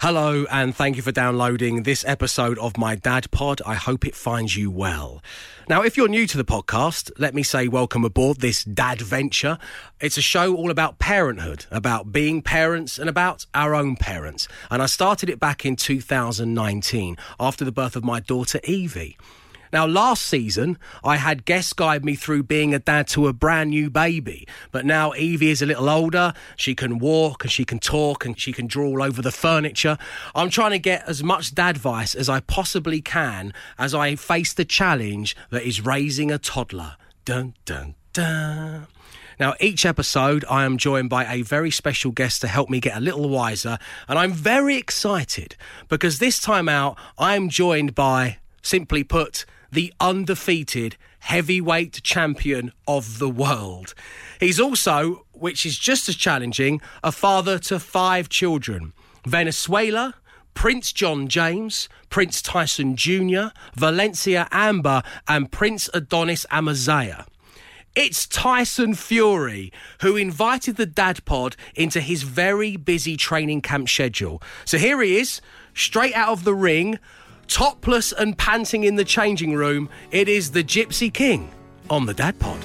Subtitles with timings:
[0.00, 3.60] Hello, and thank you for downloading this episode of my Dad Pod.
[3.66, 5.20] I hope it finds you well.
[5.68, 9.58] Now, if you're new to the podcast, let me say welcome aboard this dad venture.
[10.00, 14.46] It's a show all about parenthood, about being parents, and about our own parents.
[14.70, 19.18] And I started it back in 2019 after the birth of my daughter Evie.
[19.72, 23.70] Now, last season, I had guests guide me through being a dad to a brand
[23.70, 24.46] new baby.
[24.70, 26.32] But now Evie is a little older.
[26.56, 29.98] She can walk and she can talk and she can draw all over the furniture.
[30.34, 34.52] I'm trying to get as much dad advice as I possibly can as I face
[34.52, 36.96] the challenge that is raising a toddler.
[37.24, 38.86] Dun, dun, dun.
[39.38, 42.96] Now, each episode, I am joined by a very special guest to help me get
[42.96, 43.78] a little wiser.
[44.08, 45.54] And I'm very excited
[45.88, 53.28] because this time out, I'm joined by, simply put, the undefeated heavyweight champion of the
[53.28, 53.94] world.
[54.40, 58.92] He's also, which is just as challenging, a father to five children
[59.26, 60.14] Venezuela,
[60.54, 67.26] Prince John James, Prince Tyson Jr., Valencia Amber, and Prince Adonis Amaziah.
[67.94, 69.72] It's Tyson Fury
[70.02, 74.40] who invited the Dad Pod into his very busy training camp schedule.
[74.64, 75.40] So here he is,
[75.74, 76.98] straight out of the ring,
[77.48, 81.50] topless and panting in the changing room, it is the Gypsy King
[81.90, 82.64] on the Dad Pod.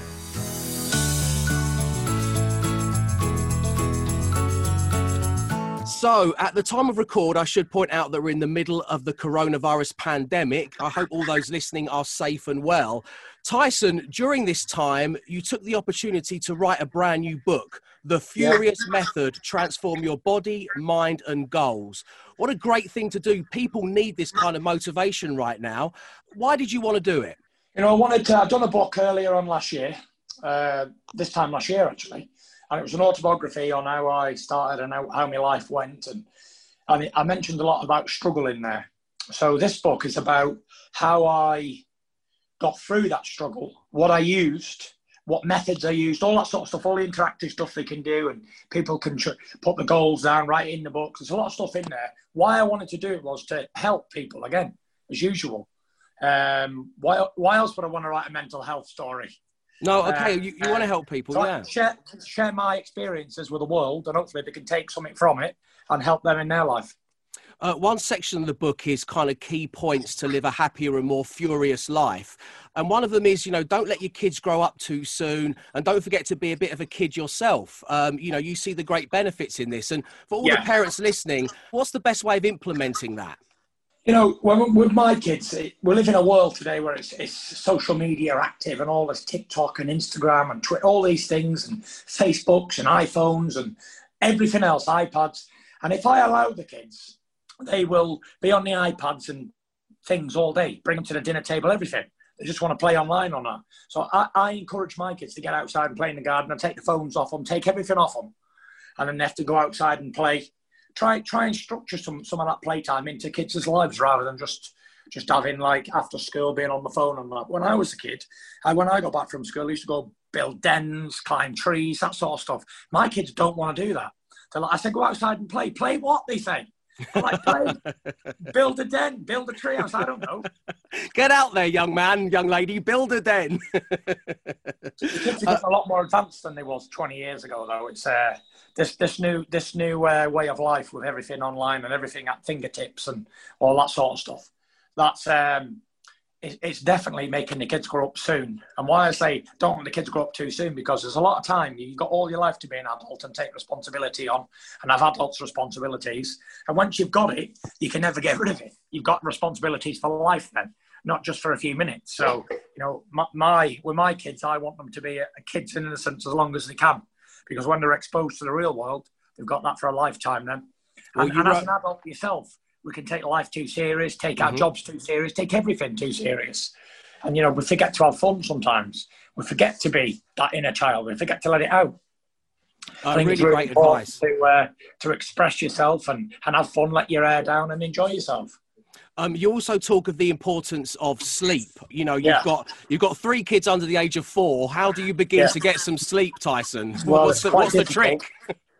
[6.04, 8.82] So, at the time of record, I should point out that we're in the middle
[8.90, 10.74] of the coronavirus pandemic.
[10.78, 13.06] I hope all those listening are safe and well.
[13.42, 18.20] Tyson, during this time, you took the opportunity to write a brand new book, The
[18.20, 18.90] Furious yeah.
[18.90, 22.04] Method Transform Your Body, Mind, and Goals.
[22.36, 23.42] What a great thing to do.
[23.44, 25.94] People need this kind of motivation right now.
[26.34, 27.38] Why did you want to do it?
[27.74, 29.96] You know, I wanted to, I've done a book earlier on last year,
[30.42, 32.28] uh, this time last year actually,
[32.74, 36.06] and it was an autobiography on how I started and how, how my life went.
[36.06, 36.24] And,
[36.88, 38.90] and I mentioned a lot about struggle in there.
[39.30, 40.58] So this book is about
[40.92, 41.78] how I
[42.60, 44.92] got through that struggle, what I used,
[45.26, 48.02] what methods I used, all that sort of stuff, all the interactive stuff they can
[48.02, 49.30] do, and people can tr-
[49.62, 51.16] put the goals down right in the book.
[51.18, 52.12] There's a lot of stuff in there.
[52.32, 54.74] Why I wanted to do it was to help people again,
[55.10, 55.68] as usual.
[56.20, 59.34] Um, why, why else would I want to write a mental health story?
[59.82, 61.62] No, okay, uh, you, you uh, want to help people, so yeah.
[61.62, 65.56] Share, share my experiences with the world, and hopefully they can take something from it
[65.90, 66.94] and help them in their life.
[67.60, 70.98] Uh, one section of the book is kind of key points to live a happier
[70.98, 72.36] and more furious life.
[72.76, 75.56] And one of them is, you know, don't let your kids grow up too soon
[75.74, 77.82] and don't forget to be a bit of a kid yourself.
[77.88, 79.92] Um, you know, you see the great benefits in this.
[79.92, 80.56] And for all yeah.
[80.56, 83.38] the parents listening, what's the best way of implementing that?
[84.04, 87.94] You know, with my kids, we live in a world today where it's, it's social
[87.94, 92.78] media active and all this TikTok and Instagram and Twitter, all these things and Facebooks
[92.78, 93.76] and iPhones and
[94.20, 95.46] everything else, iPads.
[95.82, 97.18] And if I allow the kids
[97.62, 99.50] they will be on the iPads and
[100.06, 102.04] things all day, bring them to the dinner table, everything.
[102.38, 103.60] They just want to play online on that.
[103.88, 106.60] So I, I encourage my kids to get outside and play in the garden and
[106.60, 108.34] take the phones off them, take everything off them,
[108.98, 110.48] and then they have to go outside and play.
[110.94, 114.74] Try try and structure some some of that playtime into kids' lives rather than just
[115.12, 117.48] just having like after school being on the phone and that.
[117.48, 118.24] When I was a kid,
[118.64, 122.00] I, when I got back from school, I used to go build dens, climb trees,
[122.00, 122.64] that sort of stuff.
[122.90, 124.12] My kids don't want to do that.
[124.52, 125.70] They're Like, I said, go outside and play.
[125.70, 126.24] Play what?
[126.26, 126.66] They say
[127.14, 127.40] like,
[128.52, 129.94] build a den, build a treehouse.
[129.94, 130.42] I don't know.
[131.14, 132.78] Get out there, young man, young lady.
[132.78, 133.58] Build a den.
[133.72, 137.88] the kids are a lot more advanced than they was 20 years ago, though.
[137.88, 138.36] It's uh,
[138.76, 142.44] this this new this new uh, way of life with everything online and everything at
[142.44, 143.26] fingertips and
[143.58, 144.50] all that sort of stuff.
[144.96, 145.82] That's um,
[146.62, 148.62] it's definitely making the kids grow up soon.
[148.76, 151.20] And why I say don't want the kids grow up too soon because there's a
[151.20, 151.76] lot of time.
[151.76, 154.46] You've got all your life to be an adult and take responsibility on
[154.82, 156.38] and I've adults' responsibilities.
[156.68, 158.74] And once you've got it, you can never get rid of it.
[158.90, 160.74] You've got responsibilities for life then,
[161.04, 162.16] not just for a few minutes.
[162.16, 165.42] So, you know, my, my with my kids, I want them to be a, a
[165.46, 167.02] kids in innocence as long as they can
[167.48, 170.68] because when they're exposed to the real world, they've got that for a lifetime then.
[171.14, 174.48] Well, and, and as an adult yourself, we can take life too serious, take our
[174.48, 174.56] mm-hmm.
[174.56, 176.72] jobs too serious, take everything too serious.
[177.22, 179.08] And, you know, we forget to have fun sometimes.
[179.36, 181.06] We forget to be that inner child.
[181.06, 181.98] We forget to let it out.
[183.02, 184.18] Uh, I think really it's really great advice.
[184.18, 184.68] To, uh,
[185.00, 188.58] to express yourself and, and have fun, let your hair down and enjoy yourself.
[189.16, 191.70] Um, you also talk of the importance of sleep.
[191.88, 192.42] You know, you've yeah.
[192.44, 194.68] got you've got three kids under the age of four.
[194.68, 195.46] How do you begin yeah.
[195.46, 196.96] to get some sleep, Tyson?
[197.06, 198.28] Well, what's, the, what's the, trick?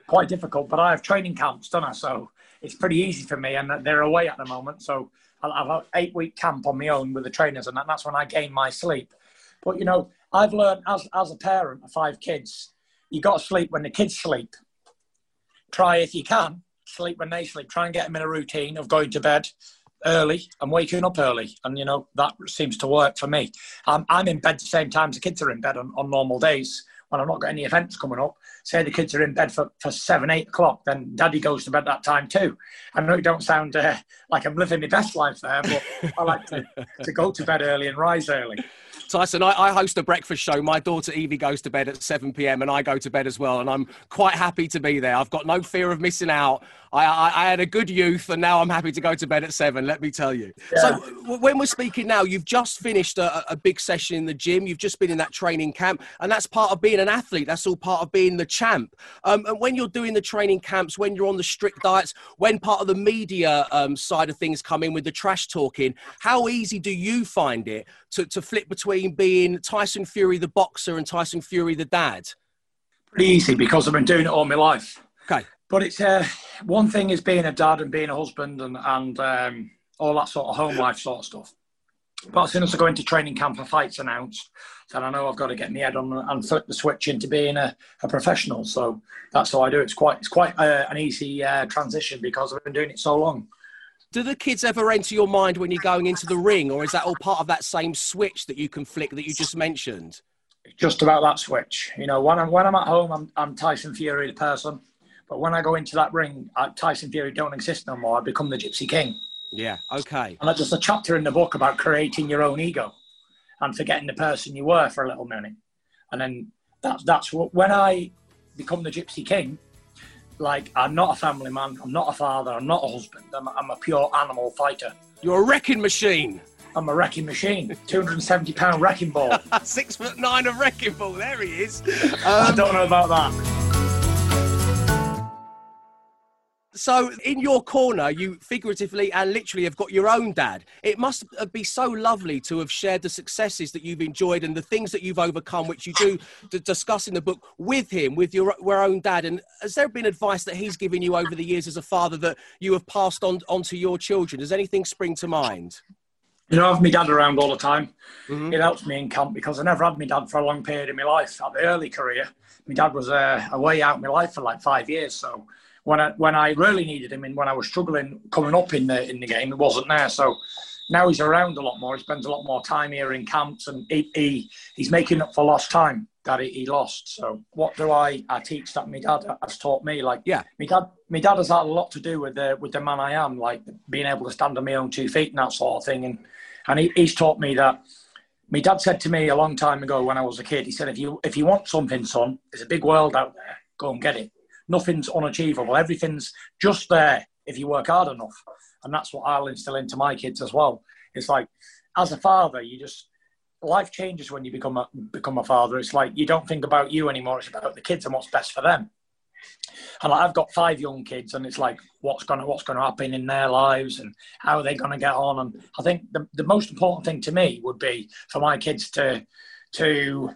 [0.09, 1.93] quite difficult, but I have training camps, don't I?
[1.93, 2.31] So
[2.65, 4.83] it's pretty easy for me, and they're away at the moment.
[4.83, 5.11] So
[5.43, 8.17] I'll have an eight week camp on my own with the trainers, and that's when
[8.17, 9.13] I gain my sleep.
[9.63, 12.73] But you know, I've learned as as a parent of five kids,
[13.11, 14.55] you got to sleep when the kids sleep.
[15.71, 17.69] Try if you can sleep when they sleep.
[17.69, 19.49] Try and get them in a routine of going to bed
[20.07, 21.57] early and waking up early.
[21.65, 23.51] And, you know, that seems to work for me.
[23.87, 26.11] I'm, I'm in bed the same time as the kids are in bed on, on
[26.11, 26.85] normal days
[27.21, 28.37] I've not got any events coming up.
[28.65, 31.71] Say the kids are in bed for, for seven, eight o'clock, then daddy goes to
[31.71, 32.57] bed that time too.
[32.95, 33.97] I know it don't sound uh,
[34.31, 35.83] like I'm living my best life there, but
[36.19, 36.65] I like to,
[37.03, 38.57] to go to bed early and rise early.
[39.09, 40.63] Tyson, I, I, host a breakfast show.
[40.63, 42.63] My daughter Evie goes to bed at 7 p.m.
[42.63, 43.61] and I go to bed as well.
[43.61, 45.17] And I'm quite happy to be there.
[45.17, 46.65] I've got no fear of missing out.
[46.95, 49.43] I, I, I had a good youth and now I'm happy to go to bed
[49.43, 50.53] at 7, let me tell you.
[50.73, 50.81] Yeah.
[50.81, 54.67] So, when we're speaking now, you've just finished a, a big session in the gym.
[54.69, 56.03] You've just been in that training camp.
[56.21, 57.49] And that's part of being an athlete.
[57.49, 58.95] That's all part of being the champ.
[59.25, 62.61] Um, and when you're doing the training camps, when you're on the strict diets, when
[62.61, 66.47] part of the media um, side of things come in with the trash talking, how
[66.47, 71.07] easy do you find it to, to flip between being Tyson Fury the boxer and
[71.07, 72.29] Tyson Fury the dad?
[73.11, 75.01] Pretty easy because I've been doing it all my life.
[75.31, 75.45] Okay.
[75.69, 76.25] But it's uh,
[76.65, 80.29] one thing is being a dad and being a husband and, and um, all that
[80.29, 81.55] sort of home life sort of stuff.
[82.31, 84.51] But as soon as I go into training camp and fights announced,
[84.93, 87.29] then I know I've got to get my head on and flip the switch into
[87.29, 88.65] being a, a professional.
[88.65, 89.03] So
[89.33, 89.85] that's how I do it.
[89.85, 93.17] It's quite it's quite uh, an easy uh, transition because I've been doing it so
[93.17, 93.49] long.
[94.13, 96.93] Do the kids ever enter your mind when you're going into the ring, or is
[96.93, 100.21] that all part of that same switch that you can flick that you just mentioned?
[100.77, 101.91] Just about that switch.
[101.99, 104.81] You know, when I'm when I'm at home, I'm, I'm Tyson Fury the person,
[105.35, 108.19] but when I go into that ring, I, Tyson Fury don't exist no more.
[108.19, 109.19] I become the Gypsy King.
[109.51, 109.79] Yeah.
[109.91, 110.39] Okay.
[110.41, 112.95] And that's just a chapter in the book about creating your own ego
[113.61, 115.55] and forgetting the person you were for a little minute,
[116.13, 116.53] and then
[116.83, 118.13] that's that's what when I
[118.57, 119.59] become the Gypsy King
[120.39, 121.79] like I'm not a family man.
[121.83, 122.53] I'm not a father.
[122.53, 123.25] I'm not a husband.
[123.35, 124.93] I'm, I'm a pure animal fighter.
[125.21, 126.41] You're a wrecking machine.
[126.77, 127.77] I'm a wrecking machine.
[127.89, 129.37] 270 pound wrecking ball.
[129.65, 131.13] Six foot nine of wrecking ball.
[131.13, 131.81] There he is.
[131.83, 133.64] Um, I don't know about that.
[136.77, 140.65] So, in your corner, you figuratively and literally have got your own dad.
[140.83, 144.63] It must be so lovely to have shared the successes that you've enjoyed and the
[144.63, 146.19] things that you've overcome, which you do
[146.65, 149.25] discuss in the book with him, with your, your own dad.
[149.25, 152.17] And has there been advice that he's given you over the years as a father
[152.19, 154.41] that you have passed on onto your children?
[154.41, 155.81] Does anything spring to mind?
[156.51, 157.95] You know, I have my dad around all the time.
[158.29, 158.53] Mm-hmm.
[158.53, 160.89] It helps me in camp because I never had my dad for a long period
[160.89, 161.41] in my life.
[161.41, 162.29] At the early career,
[162.67, 165.15] my dad was uh, away out in my life for like five years.
[165.15, 165.47] So
[165.85, 168.87] when I when I really needed him and when I was struggling coming up in
[168.87, 170.09] the in the game, he wasn't there.
[170.09, 170.37] So
[170.91, 171.97] now he's around a lot more.
[171.97, 175.35] He spends a lot more time here in camps, and he, he he's making up
[175.35, 177.15] for lost time that he, he, lost.
[177.15, 180.03] So what do I I teach that my dad has taught me?
[180.03, 182.73] Like yeah, my dad my dad has had a lot to do with the with
[182.73, 185.39] the man I am, like being able to stand on my own two feet and
[185.39, 186.05] that sort of thing.
[186.05, 186.19] And
[186.67, 187.83] and he, he's taught me that.
[188.51, 190.73] My dad said to me a long time ago when I was a kid, he
[190.73, 193.59] said, "If you if you want something, son, there's a big world out there.
[193.79, 194.31] Go and get it."
[194.69, 195.77] Nothing's unachievable.
[195.77, 198.35] Everything's just there if you work hard enough.
[198.83, 200.83] And that's what I'll instill into my kids as well.
[201.15, 201.49] It's like,
[201.97, 203.09] as a father, you just
[203.63, 205.79] life changes when you become a become a father.
[205.79, 207.39] It's like you don't think about you anymore.
[207.39, 208.91] It's about the kids and what's best for them.
[210.03, 213.15] And like, I've got five young kids, and it's like what's gonna what's gonna happen
[213.15, 215.39] in their lives and how are they gonna get on.
[215.39, 218.91] And I think the, the most important thing to me would be for my kids
[218.93, 219.27] to
[219.73, 220.31] to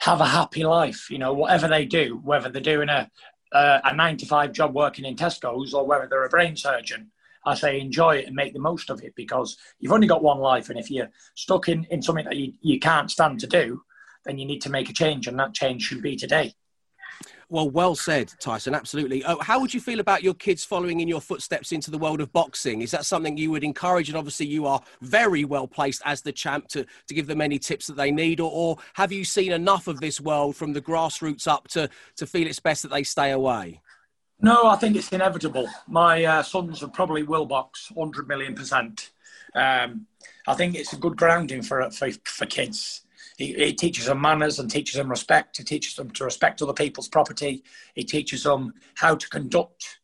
[0.00, 1.10] have a happy life.
[1.10, 3.10] You know, whatever they do, whether they're doing a,
[3.52, 7.10] uh, a nine to five job working in Tesco's or whether they're a brain surgeon.
[7.44, 10.38] I say enjoy it and make the most of it because you've only got one
[10.38, 10.68] life.
[10.68, 13.82] And if you're stuck in, in something that you, you can't stand to do,
[14.24, 15.28] then you need to make a change.
[15.28, 16.54] And that change should be today.
[17.48, 18.74] Well, well said, Tyson.
[18.74, 19.24] Absolutely.
[19.24, 22.20] Oh, how would you feel about your kids following in your footsteps into the world
[22.20, 22.82] of boxing?
[22.82, 24.08] Is that something you would encourage?
[24.08, 27.60] And obviously, you are very well placed as the champ to, to give them any
[27.60, 28.40] tips that they need.
[28.40, 32.26] Or, or have you seen enough of this world from the grassroots up to, to
[32.26, 33.80] feel it's best that they stay away?
[34.40, 35.68] No, I think it's inevitable.
[35.86, 39.10] My uh, sons are probably will box 100 million percent.
[39.54, 40.06] Um,
[40.48, 43.02] I think it's a good grounding for, for, for kids.
[43.38, 45.58] It, teaches them manners and teaches them respect.
[45.60, 47.64] It teaches them to respect other people's property.
[47.94, 49.98] It teaches them how to conduct.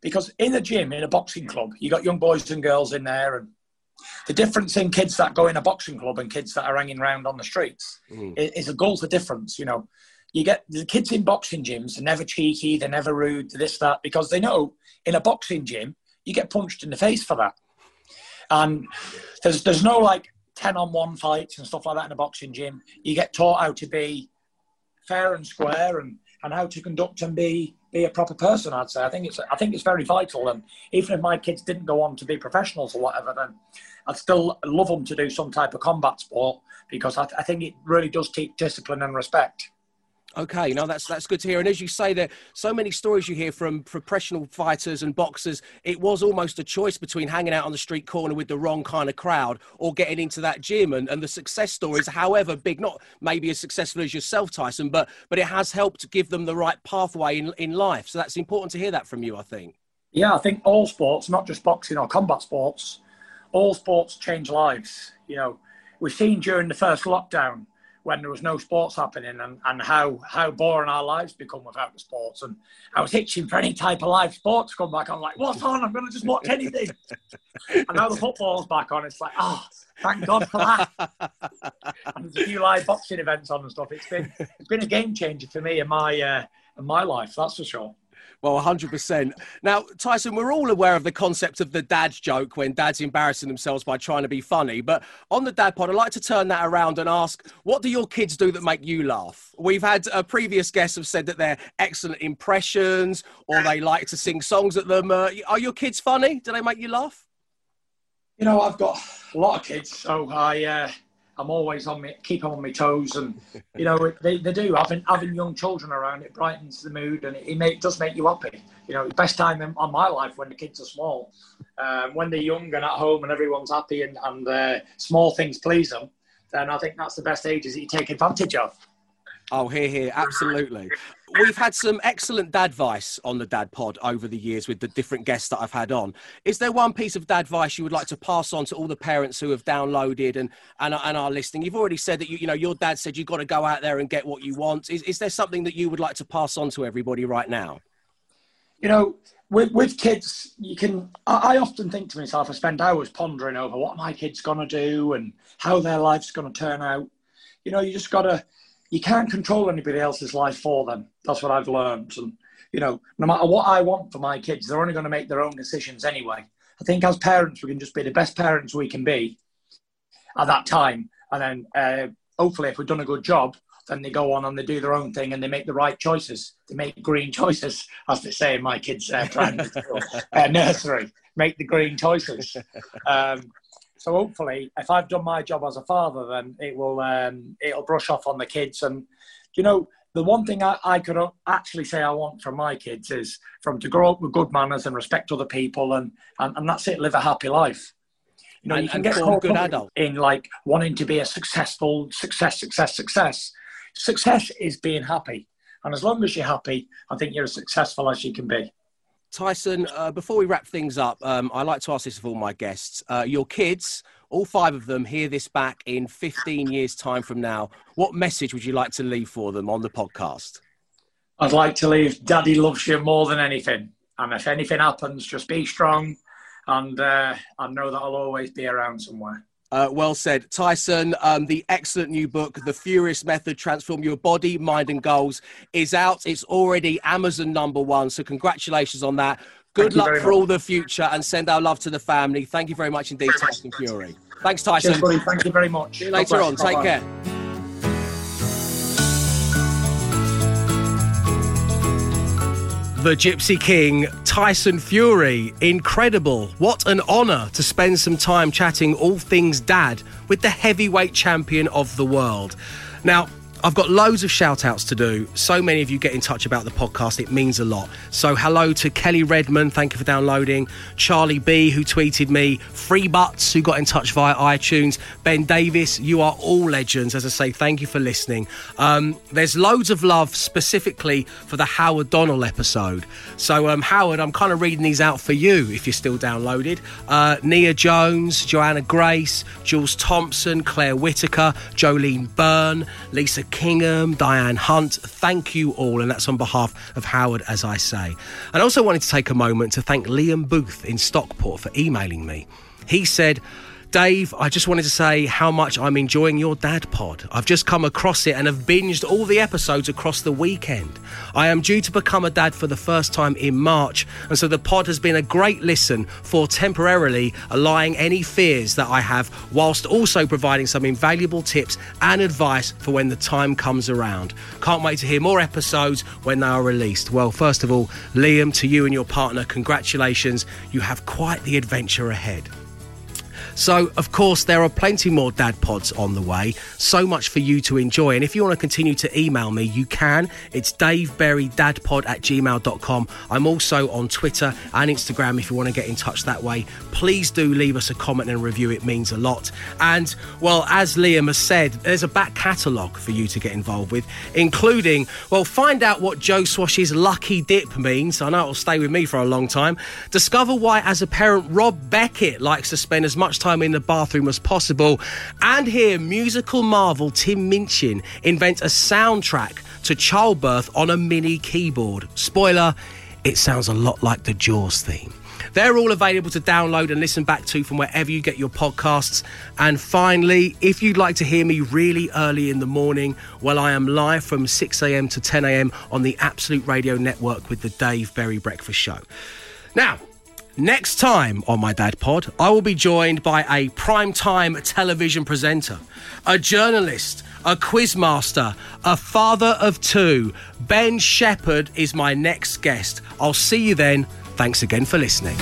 [0.00, 3.04] Because in a gym, in a boxing club, you got young boys and girls in
[3.04, 3.48] there, and
[4.26, 6.98] the difference in kids that go in a boxing club and kids that are hanging
[6.98, 8.34] around on the streets mm.
[8.36, 9.60] is a gulf of difference.
[9.60, 9.88] You know,
[10.32, 14.00] you get the kids in boxing gyms are never cheeky, they're never rude, this that,
[14.02, 14.74] because they know
[15.06, 17.54] in a boxing gym you get punched in the face for that.
[18.50, 18.86] And
[19.42, 20.31] there's there's no like
[20.62, 22.82] 10 on one fights and stuff like that in a boxing gym.
[23.02, 24.30] You get taught how to be
[25.08, 28.88] fair and square and, and how to conduct and be be a proper person, I'd
[28.88, 29.02] say.
[29.02, 30.48] I think it's I think it's very vital.
[30.50, 33.56] And even if my kids didn't go on to be professionals or whatever, then
[34.06, 37.64] I'd still love them to do some type of combat sport because I, I think
[37.64, 39.68] it really does teach discipline and respect.
[40.36, 41.58] Okay, no, that's that's good to hear.
[41.58, 45.60] And as you say, there so many stories you hear from professional fighters and boxers.
[45.84, 48.82] It was almost a choice between hanging out on the street corner with the wrong
[48.82, 50.94] kind of crowd or getting into that gym.
[50.94, 55.08] And, and the success stories, however big, not maybe as successful as yourself, Tyson, but
[55.28, 58.08] but it has helped give them the right pathway in in life.
[58.08, 59.76] So that's important to hear that from you, I think.
[60.12, 63.00] Yeah, I think all sports, not just boxing or combat sports,
[63.52, 65.12] all sports change lives.
[65.26, 65.58] You know,
[66.00, 67.66] we've seen during the first lockdown
[68.04, 71.92] when there was no sports happening and, and how, how boring our lives become without
[71.92, 72.42] the sports.
[72.42, 72.56] And
[72.94, 75.08] I was itching for any type of live sport to come back.
[75.08, 75.84] I'm like, what's on?
[75.84, 76.90] I'm going to just watch anything.
[77.68, 79.04] and now the football's back on.
[79.04, 79.64] It's like, oh,
[80.00, 80.90] thank God for that.
[82.16, 83.92] and there's a few live boxing events on and stuff.
[83.92, 86.44] It's been, it's been a game changer for me in my, uh,
[86.78, 87.94] in my life, that's for sure.
[88.42, 89.32] Well, 100%.
[89.62, 93.48] Now, Tyson, we're all aware of the concept of the dad joke when dads embarrassing
[93.48, 94.80] themselves by trying to be funny.
[94.80, 97.88] But on the dad pod, I'd like to turn that around and ask, what do
[97.88, 99.54] your kids do that make you laugh?
[99.58, 104.16] We've had uh, previous guests have said that they're excellent impressions or they like to
[104.16, 105.10] sing songs at them.
[105.10, 106.40] Uh, are your kids funny?
[106.40, 107.26] Do they make you laugh?
[108.38, 108.98] You know, I've got
[109.34, 110.64] a lot of kids, so I.
[110.64, 110.90] Uh
[111.38, 113.40] I'm always on me, keep on my toes, and
[113.76, 114.74] you know they, they do.
[114.74, 118.16] Having having young children around it brightens the mood, and it, it, make, does make
[118.16, 118.62] you happy.
[118.86, 121.32] You know, best time in, on my life when the kids are small,
[121.78, 125.58] um, when they're young and at home, and everyone's happy, and, and uh, small things
[125.58, 126.10] please them.
[126.52, 128.76] Then I think that's the best ages that you take advantage of.
[129.54, 130.90] Oh, here, here, absolutely.
[131.38, 134.88] We've had some excellent dad advice on the Dad Pod over the years with the
[134.88, 136.14] different guests that I've had on.
[136.46, 138.86] Is there one piece of dad advice you would like to pass on to all
[138.86, 140.48] the parents who have downloaded and,
[140.80, 141.64] and, and are listening?
[141.64, 143.82] You've already said that you, you know your dad said you've got to go out
[143.82, 144.88] there and get what you want.
[144.88, 147.80] Is, is there something that you would like to pass on to everybody right now?
[148.80, 149.16] You know,
[149.50, 151.10] with, with kids, you can.
[151.26, 154.66] I, I often think to myself, I spend hours pondering over what my kid's going
[154.66, 157.06] to do and how their life's going to turn out.
[157.66, 158.42] You know, you just got to
[158.92, 161.06] you can't control anybody else's life for them.
[161.24, 162.12] That's what I've learned.
[162.18, 162.34] And,
[162.72, 165.30] you know, no matter what I want for my kids, they're only going to make
[165.30, 166.44] their own decisions anyway.
[166.78, 169.38] I think as parents, we can just be the best parents we can be
[170.36, 171.08] at that time.
[171.30, 172.08] And then uh,
[172.38, 173.56] hopefully, if we've done a good job,
[173.88, 175.98] then they go on and they do their own thing and they make the right
[175.98, 176.52] choices.
[176.68, 179.26] They make green choices, as they say in my kids' uh,
[180.34, 181.10] uh, nursery.
[181.34, 182.54] Make the green choices.
[183.06, 183.52] Um,
[184.02, 187.84] so hopefully, if I've done my job as a father, then it will um, it'll
[187.84, 188.82] brush off on the kids.
[188.82, 189.04] And
[189.54, 191.16] you know, the one thing I, I could
[191.46, 194.86] actually say I want from my kids is from to grow up with good manners
[194.86, 196.98] and respect other people, and and, and that's it.
[196.98, 197.94] Live a happy life.
[198.64, 201.24] You know, and, you can get caught good adult in like wanting to be a
[201.24, 203.52] successful success, success, success.
[203.94, 205.46] Success is being happy,
[205.84, 208.72] and as long as you're happy, I think you're as successful as you can be.
[209.32, 212.34] Tyson, uh, before we wrap things up, um, I like to ask this of all
[212.34, 213.02] my guests.
[213.08, 217.40] Uh, your kids, all five of them, hear this back in 15 years' time from
[217.40, 217.70] now.
[217.94, 220.60] What message would you like to leave for them on the podcast?
[221.38, 223.90] I'd like to leave Daddy loves you more than anything.
[224.18, 226.16] And if anything happens, just be strong
[226.66, 229.44] and uh, I know that I'll always be around somewhere.
[229.72, 230.50] Uh, well said.
[230.50, 235.40] Tyson, um, the excellent new book, The Furious Method Transform Your Body, Mind and Goals,
[235.72, 236.26] is out.
[236.26, 238.10] It's already Amazon number one.
[238.10, 239.40] So, congratulations on that.
[239.72, 240.34] Good Thank luck for much.
[240.34, 242.44] all the future and send our love to the family.
[242.44, 244.14] Thank you very much indeed, Tyson Fury.
[244.42, 245.00] Thanks, Tyson.
[245.00, 246.00] Cheers, Thank you very much.
[246.00, 246.56] See you later on.
[246.56, 247.41] Take care.
[253.02, 255.52] The Gypsy King, Tyson Fury.
[255.60, 256.46] Incredible.
[256.58, 261.66] What an honour to spend some time chatting all things dad with the heavyweight champion
[261.68, 262.54] of the world.
[263.02, 263.26] Now,
[263.64, 265.28] I've got loads of shout outs to do.
[265.34, 267.20] So many of you get in touch about the podcast.
[267.20, 267.88] It means a lot.
[268.10, 269.72] So, hello to Kelly Redmond.
[269.72, 270.66] Thank you for downloading.
[270.96, 272.56] Charlie B, who tweeted me.
[272.56, 274.98] Free Butts, who got in touch via iTunes.
[275.22, 277.14] Ben Davis, you are all legends.
[277.14, 278.48] As I say, thank you for listening.
[278.78, 283.06] Um, there's loads of love specifically for the Howard Donald episode.
[283.36, 286.80] So, um, Howard, I'm kind of reading these out for you if you're still downloaded.
[287.06, 294.94] Uh, Nia Jones, Joanna Grace, Jules Thompson, Claire Whitaker, Jolene Byrne, Lisa Kingham, Diane Hunt.
[294.94, 298.16] Thank you all, and that's on behalf of Howard, as I say.
[298.52, 302.26] I also wanted to take a moment to thank Liam Booth in Stockport for emailing
[302.26, 302.46] me.
[302.88, 303.40] He said,
[303.92, 307.28] Dave, I just wanted to say how much I'm enjoying your dad pod.
[307.30, 310.98] I've just come across it and have binged all the episodes across the weekend.
[311.34, 314.48] I am due to become a dad for the first time in March, and so
[314.48, 319.30] the pod has been a great listen for temporarily allaying any fears that I have,
[319.52, 324.32] whilst also providing some invaluable tips and advice for when the time comes around.
[324.62, 327.10] Can't wait to hear more episodes when they are released.
[327.10, 330.46] Well, first of all, Liam, to you and your partner, congratulations.
[330.70, 332.48] You have quite the adventure ahead.
[333.54, 336.54] So, of course, there are plenty more dad pods on the way.
[336.78, 338.14] So much for you to enjoy.
[338.14, 340.30] And if you want to continue to email me, you can.
[340.52, 343.08] It's daveberrydadpod at gmail.com.
[343.30, 346.66] I'm also on Twitter and Instagram if you want to get in touch that way.
[346.92, 348.70] Please do leave us a comment and review.
[348.70, 349.50] It means a lot.
[349.80, 353.92] And, well, as Liam has said, there's a back catalogue for you to get involved
[353.92, 358.22] with, including, well, find out what Joe Swash's lucky dip means.
[358.22, 359.76] I know it'll stay with me for a long time.
[360.10, 363.80] Discover why, as a parent, Rob Beckett likes to spend as much time in the
[363.80, 365.00] bathroom as possible.
[365.42, 372.08] And hear musical marvel Tim Minchin invent a soundtrack to childbirth on a mini keyboard.
[372.14, 372.74] Spoiler,
[373.24, 375.12] it sounds a lot like the Jaws theme.
[375.54, 379.22] They're all available to download and listen back to from wherever you get your podcasts.
[379.58, 383.72] And finally, if you'd like to hear me really early in the morning, well, I
[383.72, 388.38] am live from 6am to 10am on the Absolute Radio Network with the Dave Berry
[388.38, 388.98] Breakfast Show.
[389.74, 389.98] Now,
[390.58, 395.78] Next time on my Dad Pod, I will be joined by a primetime television presenter,
[396.26, 398.54] a journalist, a quizmaster,
[398.84, 400.34] a father of two.
[400.60, 403.00] Ben Shepherd is my next guest.
[403.18, 404.04] I'll see you then.
[404.36, 405.38] Thanks again for listening.